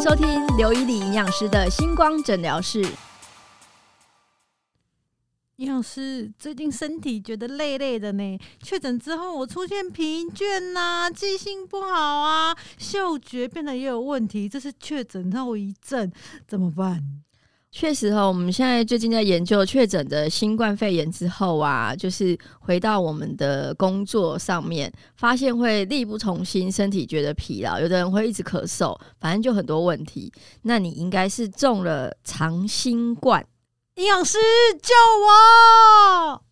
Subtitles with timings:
[0.00, 2.82] 收听刘以礼营养师的星光诊疗室。
[5.56, 16.12] 营养师最近身体觉得累累的呢，确诊之后我出现疲倦呐、记性不好啊，嗅觉变得也有问题，这是确诊后遗症，
[16.46, 17.22] 怎么办？
[17.78, 30.32] 确实哈，我们现在最近在研究确诊的新冠肺炎之后啊，就是回到我们的工作上面，发现会力不从心，身体觉得疲劳，有的人会一直咳嗽，反正就很多问题。
[30.62, 33.46] 那你应该是中了长新冠。
[33.96, 34.38] 营养师
[34.80, 34.94] 救
[36.32, 36.42] 我！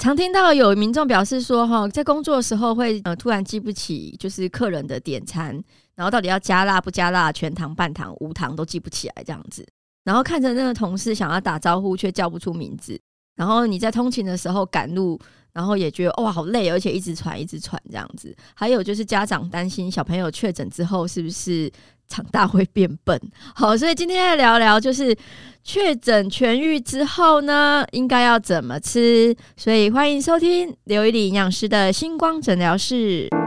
[0.00, 5.62] 常听到有民众表示说，哈，在工作的时候会呃突然记不起就是客人的点餐，
[5.94, 9.64] 然后到底要加辣不加辣，全糖半糖无糖都记不起来这样子。
[10.04, 12.98] 然后看着那个同事想要打招呼，却叫不出名字。
[13.36, 15.18] 然后你在通勤的时候赶路，
[15.52, 18.36] 然后也觉得哇好累，而且一直喘一直喘这样子。
[18.54, 21.70] 还有就是家长担心小朋友确诊之后是不是
[22.06, 23.18] 长大会变笨。
[23.54, 25.16] 好，所以今天来聊聊就是
[25.64, 29.34] 确诊痊愈之后呢，应该要怎么吃。
[29.56, 33.39] 所以欢迎收听刘一礼营养师的星光诊疗室。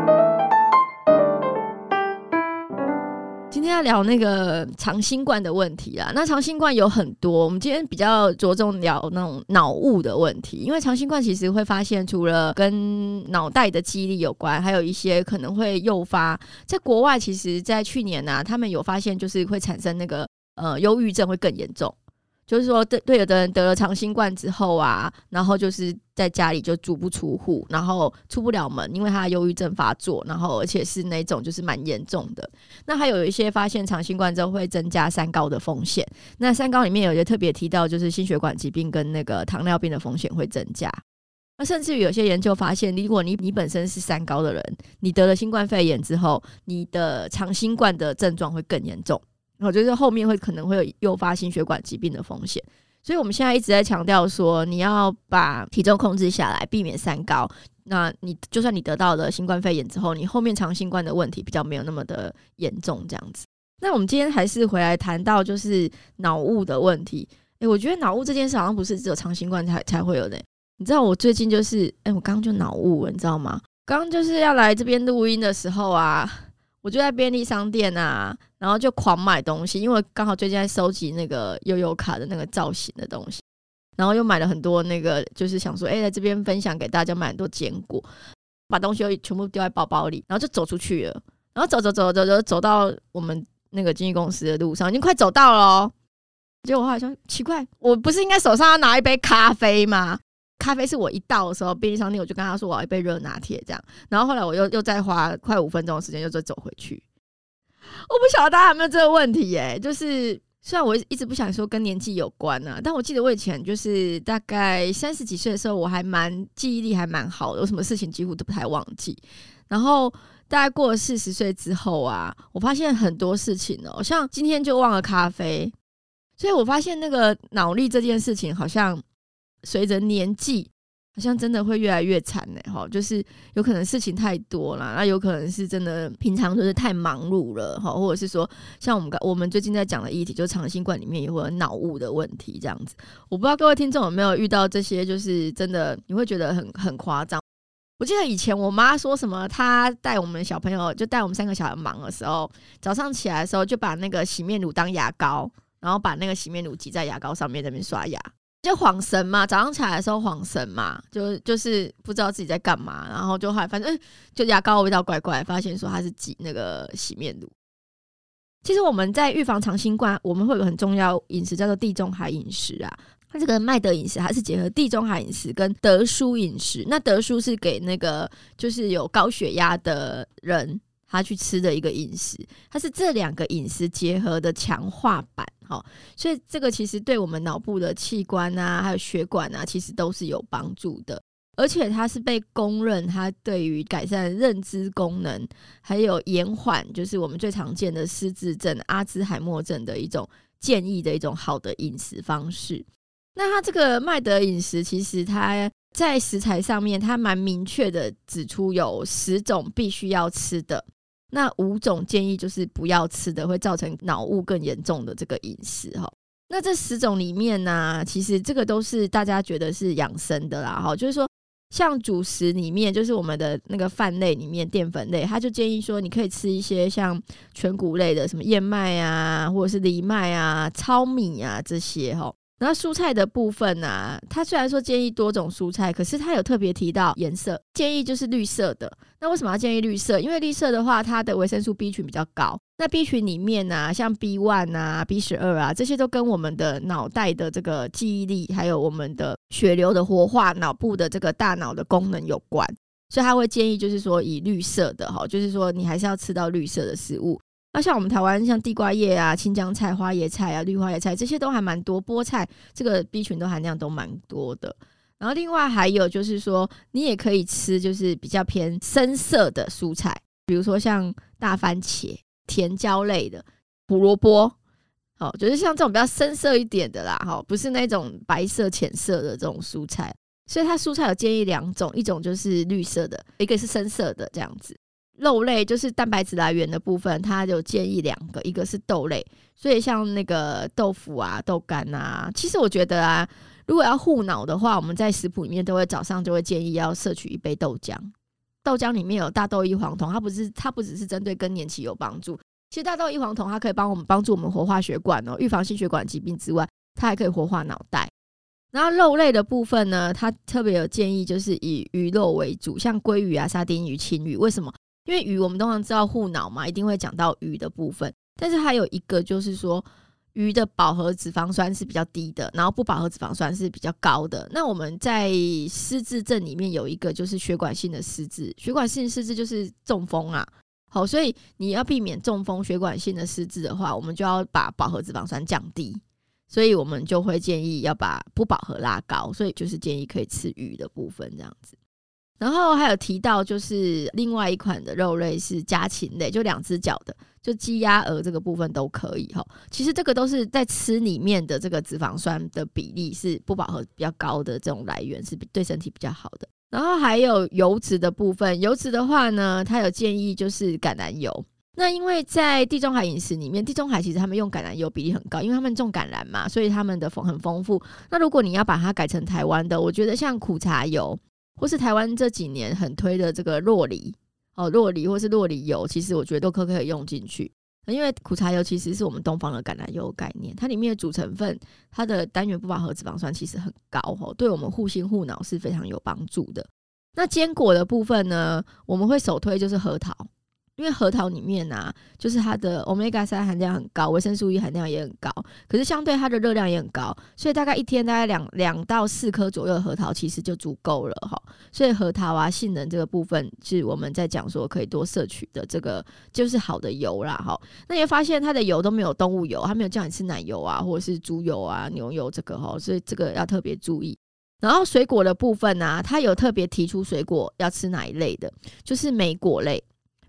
[3.74, 6.12] 要聊那个长新冠的问题啦。
[6.14, 16.40] 那长新冠有很多，我们今天比较着重聊那种脑雾的问题，因为长新冠其实会发现，除了跟脑袋的记忆力有关，还有一些可能会诱发。
[16.66, 21.94] 在国外，其实，在去年呢、他们有发现，就是会产生那个呃忧郁症会更严重。
[22.46, 32.48] 就是说，对对，有的人得了长新冠之后啊，然后就是在家里就足不出户，然后出不了门，因为他忧郁症发作，然后而且是那种就是蛮严重的。
[32.86, 36.06] 那还有一些发现长新冠之后会增加三高的风险。
[36.38, 40.92] 那三高里面有些特别提到，就是心血管疾病跟那个糖尿病的风险会增加。
[41.58, 49.22] 那甚至于有些研究发现，如果你你本身是三高的人，你得了新冠肺炎之后，你的长新冠的症状会更严重。
[49.60, 52.62] 我觉得后面会可能会有诱发心血管疾病的风险，
[53.02, 57.50] 所以我们现在一直在强调说，你要把体重控制下来，避免三高。
[57.86, 63.46] 那你就算你得到了新冠肺炎之后，你后面长新冠的问题比较没有那么的严重，这样子。
[63.82, 67.28] 那我们今天还是回来谈到就是脑雾的问题。
[67.60, 70.38] 诶、我觉得脑雾这件事好像不是只有长新冠才才会有的。
[70.78, 73.62] 你知道我最近就是，诶、我刚刚就脑雾，你知道吗？
[73.86, 76.30] 刚刚就是要来这边录音的时候啊。
[76.84, 83.40] 我就在便利商店啊，然后就狂买东西，因为刚好最近在收集那个悠悠卡的那个造型的东西，
[83.96, 88.04] 然后又买了很多那个，就是想说，哎、在这边分享给大家，买很多坚果，
[88.68, 91.22] 把东西又全部丢在包包里，然后就走出去了，
[91.54, 95.92] 然后走走走走走走到我们那个经纪公司的路上，已经快走到了哦，
[96.64, 100.20] 结果我好像奇怪，我不是应该手上要拿一杯咖啡吗？
[100.64, 107.04] 咖啡是我一到的时候，便利商店我就跟他说我要一杯热拿铁这样，然后后来我又又再花快五分钟的时间又再走回去。
[108.08, 119.18] 我不晓得大家有没有这个问题耶、就是虽然我一直不想说跟年纪有关呢、啊，但我记得我以前就是大概三十几岁的时候，我还蛮记忆力还蛮好的，有什么事情几乎都不太忘记。
[119.68, 120.10] 然后
[120.48, 125.70] 大概过了四十岁之后啊，我发现很多事情哦、像今天就忘了咖啡，
[126.38, 128.98] 所以我发现那个脑力这件事情好像。
[129.64, 130.70] 随着年纪，
[131.16, 132.60] 好像真的会越来越惨呢。
[132.72, 142.96] 哈，就是有可能事情太多了，那有可能是真的平常就是太忙碌了，哈，或者是说像我们刚我们最近在讲的议题，就是长新冠里面也会有脑雾的问题，这样子。
[143.30, 147.40] 我不知道各位听众有没有遇到这些，就是真的你会觉得很很夸张。
[148.00, 152.52] 我记得以前我妈说什么，她带我们小朋友，就带我们三个小孩忙的时候，
[152.82, 155.50] 早上起来的时候就把那个洗面乳当牙膏，
[155.80, 158.20] 然后把那个洗面乳挤在牙膏上面，在那边刷牙。
[158.64, 164.00] 就恍神嘛，早上起来的时候恍神嘛，就就是不知道自己在干嘛，然后就还反正
[164.34, 167.52] 就牙膏味道怪怪，发现说它是挤那个洗面乳。
[168.64, 172.98] 其实我们在预防长新冠，我们会有很重要饮食叫做地中海饮食啊。
[173.30, 176.86] 它这个麦德饮食，还是结合地中海饮食跟德叔饮食。
[176.88, 180.80] 那德叔是给那个就是有高血压的人
[181.14, 182.36] 他去吃的一个饮食，
[182.72, 185.46] 它是这两个饮食结合的强化版。
[185.68, 191.22] 好，所以这个其实对我们脑部的器官啊，还有血管啊，其实都是有帮助的。
[191.56, 195.48] 而且它是被公认，它对于改善认知功能，
[195.82, 200.28] 还有延缓，就是我们最常见的失智症、阿兹海默症的一种
[200.60, 202.84] 建议的一种好的饮食方式。
[203.36, 210.84] 那它这个麦德饮食，其实它在食材上面，它蛮明确的指出有十种必须要吃的。
[211.34, 216.08] 那五种建议就是不要吃的，会造成脑雾更严重的这个饮食哈。
[216.50, 221.28] 那这十种里面呢，其实这个都是大家觉得是养生的啦哈，就是说
[221.72, 227.20] 像主食里面，就是我们的那个饭类里面淀粉类，他就建议说，你可以吃一些像
[227.56, 232.32] 全谷类的，什么燕麦啊，或者是藜麦啊、糙米啊这些哈。
[232.60, 238.90] 然后蔬菜的部分呢，他虽然说建议多种蔬菜，可是他有特别提到颜色，建议就是绿色的。
[239.20, 240.20] 那为什么要建议绿色？
[240.20, 242.58] 因为绿色的话，它的维生素 B 群比较高。
[242.78, 252.68] 那 B 群里面呢，像 B one 啊、B 十二啊，这些都跟我们的脑袋的这个记忆力，还有我们的血流的活化、脑部的这个大脑的功能有关。
[253.10, 257.40] 所以他会建议，就是说以绿色的哈，就是说你还是要吃到绿色的食物。
[257.74, 264.76] 那像我们台湾像地瓜叶啊、青江菜、花椰菜啊、绿花椰菜这些都还蛮多，菠菜这个 B 群都含量都蛮多的。
[265.18, 270.16] 然后另外还有就是说，你也可以吃就是比较偏深色的蔬菜，
[270.46, 272.16] 比如说像大番茄、
[272.46, 273.44] 甜椒类的
[273.88, 274.52] 胡萝卜，
[275.18, 280.14] 好，就是像这种比较深色一点的啦，哈，不是那种白色浅色的这种蔬菜。
[280.46, 284.78] 所以它蔬菜有建议两种，一种就是绿色的，一个是深色的这样子。
[285.18, 289.24] 肉类就是蛋白质来源的部分，它有建议两个，一个是豆类，
[289.56, 293.28] 所以像那个豆腐啊、豆干啊，其实我觉得啊，
[293.68, 297.96] 如果要护脑的话，我们在食谱里面都会早上就会建议要摄取一杯豆浆，
[298.64, 302.36] 豆浆里面有大豆异黄酮，它不是它不只是针对更年期有帮助，
[302.72, 308.10] 其实大豆异黄酮它可以帮我们帮助我们活化血管哦，预防心血管疾病之外，它还可以活化脑袋。
[308.72, 314.74] 然后肉类的部分呢，它特别有建议就是以鱼肉为主，像鲑鱼啊、沙丁鱼、青鱼，为什么？
[315.06, 318.14] 因为鱼，我们通常知道护脑嘛，一定会讲到鱼的部分。
[318.36, 319.84] 但是还有一个就是说，
[320.34, 324.50] 鱼的饱和脂肪酸是比较低的，然后不饱和脂肪酸是比较高的。
[324.52, 325.32] 那我们在
[325.70, 330.48] 失智症里面有一个就是血管性的失智，血管性失智就是中风啊。
[330.90, 335.96] 好，所以你要避免中风、血管性的失智的话，我们就要把饱和脂肪酸降低。
[336.48, 341.76] 所以我们就会建议要把不饱和拉高，所以就是建议可以吃鱼的部分这样子。
[342.40, 349.46] 然后还有提到，就是另外一款的肉类是家禽类，就两只脚的，就鸡、鸭、鹅这个部分都可以哈。
[349.72, 356.48] 其实这个都是在吃里面的这个脂肪酸的比例是不饱和比较高的这种来源，是对身体比较好的。
[356.70, 361.46] 然后还有油脂的部分，油脂的话呢，它有建议就是橄榄油。
[361.76, 367.82] 那因为在地中海饮食里面，地中海其实他们用橄榄油比例很高，因为他们种橄榄嘛，所以他们的丰很丰富。
[368.10, 371.18] 那如果你要把它改成台湾的，我觉得像苦茶油。
[371.56, 374.14] 或是台湾这几年很推的这个洛梨
[374.56, 377.52] 哦，洛梨或是洛梨油，其实我觉得都可可以用进去。
[377.88, 381.60] 因为苦茶油其实是我们东方的橄榄油概念，它里面的主成分，
[381.92, 386.66] 它的单元不饱和脂肪酸其实很高哦，对我们护心护脑是非常有帮助的。
[387.16, 390.16] 那坚果的部分呢，我们会首推就是核桃。
[390.76, 395.32] 因为核桃里面啊，就是它的 omega 三含量很高，维生素 E 含量也很高，
[395.68, 401.40] 可是相对它的热量也很高，所以大概一天大概两两到四颗左右的核桃其实就足够了哈。
[401.72, 407.56] 所以核桃啊，杏仁这个部分是我们在讲说可以多摄取的，这个就是好的油啦哈。
[407.88, 414.18] 那你会发现它的油都没有动物油，它没有叫你吃奶油啊，或者是猪油啊、牛油这个哈，所以这个要特别注意。
[414.60, 418.52] 然后水果的部分呢，它有特别提出水果要吃哪一类的，
[418.84, 419.84] 就是莓果类。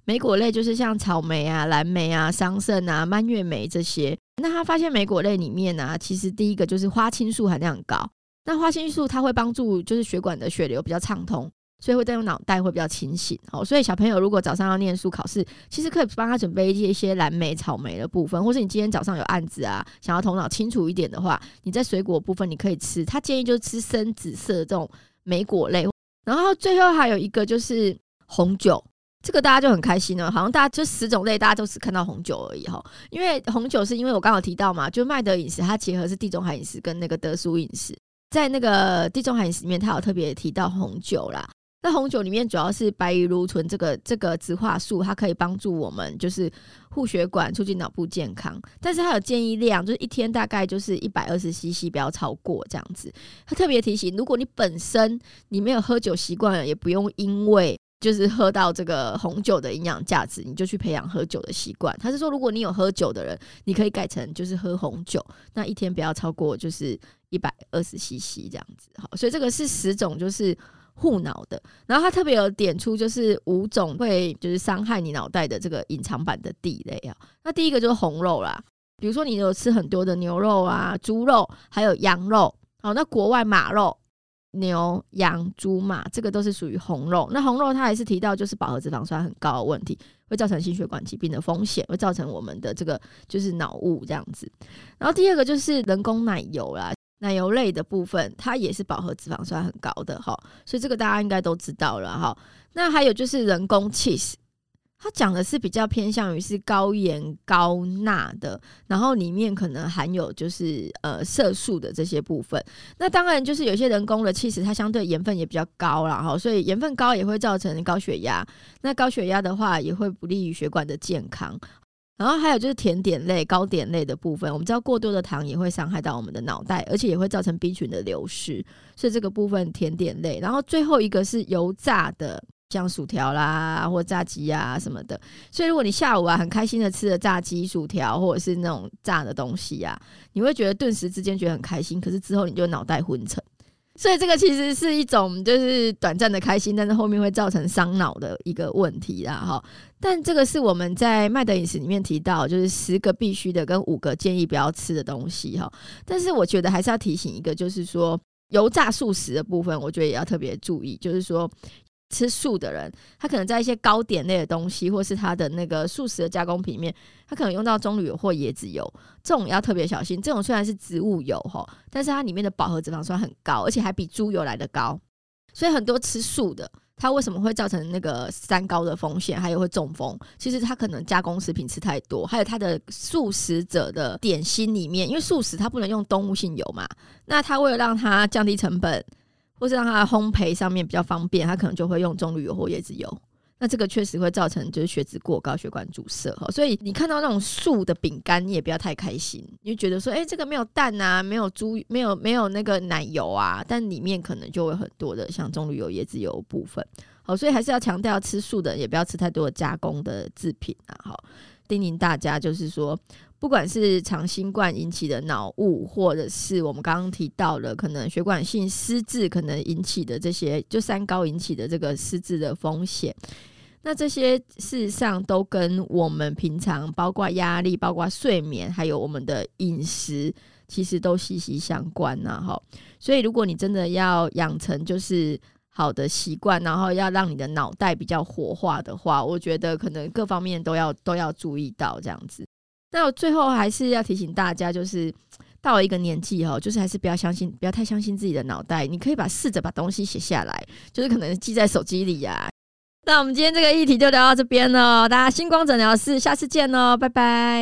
[0.06, 4.16] 莓果类就是像草莓啊、蓝莓啊、桑葚啊、蔓越莓这些。
[4.42, 8.08] 那他发现莓果类里面呢，其实第一个就是花青素含量很高。
[8.44, 13.38] 那花青素它会帮助就是血管的血流比较畅通，所以会带动脑袋会比较清醒。
[13.52, 23.02] 哦，所以小朋友如果早上要念书考试，其实可以帮他准备一些一些蓝莓、草莓的部分，或是你今天早上有案子啊，想要头脑清楚一点的话，你在水果部分你可以吃。
[23.06, 24.86] 他建议就是吃深紫色的这种
[25.22, 25.86] 莓果类。
[26.26, 27.96] 然后最后还有一个就是
[28.26, 28.84] 红酒。
[29.24, 32.84] 这个大家就很开心了，好像大家就十种类，大家都只看到红酒而已哈。
[33.10, 37.96] 因为红酒是因为我刚好提到嘛，就麦德饮食它结合是地中海饮食跟那个德苏饮食，
[38.30, 41.48] 在那个地中海饮食里面，它有特别提到红酒啦。
[41.82, 46.50] 那红酒里面主要是白藜芦醇这个这个植化素，它可以帮助我们就是
[46.90, 48.58] 护血管、促进脑部健康。
[48.80, 53.12] 但是它有建议量，就是一天大概就是一百二十 CC，不要超过这样子。
[53.46, 61.96] 它特别提醒，如果你本身你没有喝酒习惯，也不用因为就是喝到这个红酒的营养价值，你就去培养喝酒的习惯。
[61.98, 65.24] 他是说，如果你有喝酒的人，你可以改成就是喝红酒，
[65.54, 66.98] 那一天不要超过就是
[67.30, 68.90] 一百二十 CC 这样子。
[68.98, 70.54] 好，所以这个是十种就是
[70.94, 71.62] 护脑的。
[71.86, 77.16] 然后他特别有点出就是五种会就是伤害你脑袋的这个隐藏版的地雷啊。
[77.42, 78.62] 那第一个就是红肉啦，
[78.98, 82.54] 比如说你有吃很多的牛肉啊、猪肉，还有羊肉。
[82.82, 83.96] 好，那国外马肉。
[84.54, 87.28] 牛、羊、猪、马，这个都是属于红肉。
[87.32, 94.50] 那红肉它还是提到，就是饱和脂肪酸很高的问题，会造成心血管疾病的风险，会造成我们的这个就是脑雾这样子。
[94.98, 102.36] 然后第二个就是人工奶油啦，奶油类的部分，它也是饱和脂肪酸很高的哈，所以这个大家应该都知道了哈。
[102.72, 104.34] 那还有就是人工 cheese，
[105.04, 112.58] 它讲的是比较偏向于是高盐高钠的，然后里面可能含有就是呃色素的这些部分。
[112.96, 118.42] 那当然就是有些人工的 cheese，它相对盐分也比较高了哈，所以盐分高也会造成高血压。
[118.80, 121.60] 那高血压的话，也会不利于血管的健康。
[122.16, 128.64] 然后还有就是甜点类、糕点类的部分，我们知道过多的糖也会伤害到我们的脑袋，而且也会造成 B 群的流失，
[128.96, 130.38] 所以这个部分甜点类。
[130.40, 132.42] 然后最后一个是油炸的，
[132.74, 135.18] 像薯条啦或炸鸡啊什么的。
[135.50, 139.96] 所以如果你下午啊很开心的吃了炸鸡、薯条或者是那种炸的东西啊，
[140.32, 143.42] 你会觉得顿时之间觉得很开心，可是之后你就脑袋昏沉。
[143.96, 149.64] 所以这个其实是一种就是短暂的开心，但是后面会造成伤脑的一个问题啦，哈。
[150.00, 155.72] 但这个是我们在麦德饮食里面提到，就是十个必须的跟五个建议不要吃的东西，哈。
[156.04, 161.48] 但是我觉得还是要提醒一个，就是说油炸素食的部分，我觉得也要特别注意，就是说。
[162.10, 166.94] 吃素的人，他可能在一些糕点类的东西，或是他的那个素食的加工品里面，
[167.26, 168.88] 他可能用到棕榈油或椰子油，
[169.22, 170.20] 这种要特别小心。
[170.22, 175.00] 这种虽然是植物油哈，但是它里面的饱和脂肪酸很高，而且还比猪油来的高。
[175.52, 180.18] 所以很多吃素的，他为什么会造成那个三高的风险，还有会中风？
[180.38, 186.86] 其实他可能加工食品吃太多，还有他的素食者的点心里面，因为素食它不能用动物性油嘛，
[187.24, 189.04] 那他为了让它降低成本。
[189.58, 193.18] 或是让它烘焙上面比较方便，它可能就会用棕榈油或椰子油。
[193.56, 196.46] 那这个确实会造成就是血脂过高、血管阻塞哈。
[196.50, 206.84] 所以你看到那种素的饼干，你也不要太开心，你就觉得说，哎，这个没有蛋啊，没有猪，没有没有那个奶油啊，但里面可能就会很多的像棕榈油、椰子油部分。
[207.22, 210.96] 好，所以还是要强调吃素的，也不要吃太多的加工的制品啊。
[211.04, 211.24] 好，
[211.68, 212.98] 叮咛大家就是说。
[213.44, 223.14] 不管是长新冠引起的脑雾，或者是我们刚刚提到的可能血管性失智可能引起的这些，就三高引起的这个失智的风险，
[223.82, 230.32] 那这些事实上都跟我们平常包括压力、包括睡眠，还有我们的饮食，
[230.66, 232.42] 其实都息息相关呐。
[232.42, 232.58] 哈，
[232.98, 242.42] 所以如果你真的要养成就是好的习惯，然后要让你的脑袋比较活化的话，我觉得可能各方面都要都要注意到这样子。
[242.94, 245.12] 那我最后还是要提醒大家，就是
[245.60, 248.86] 到了一个年纪哦，就是还是不要相信，不要太相信自己的脑袋。
[248.86, 252.48] 你可以把试着把东西写下来，就是可能记在手机里呀。
[253.04, 257.60] 那我们今天这个议题就聊到这边了，大家星光诊疗室，下次见喽，拜拜。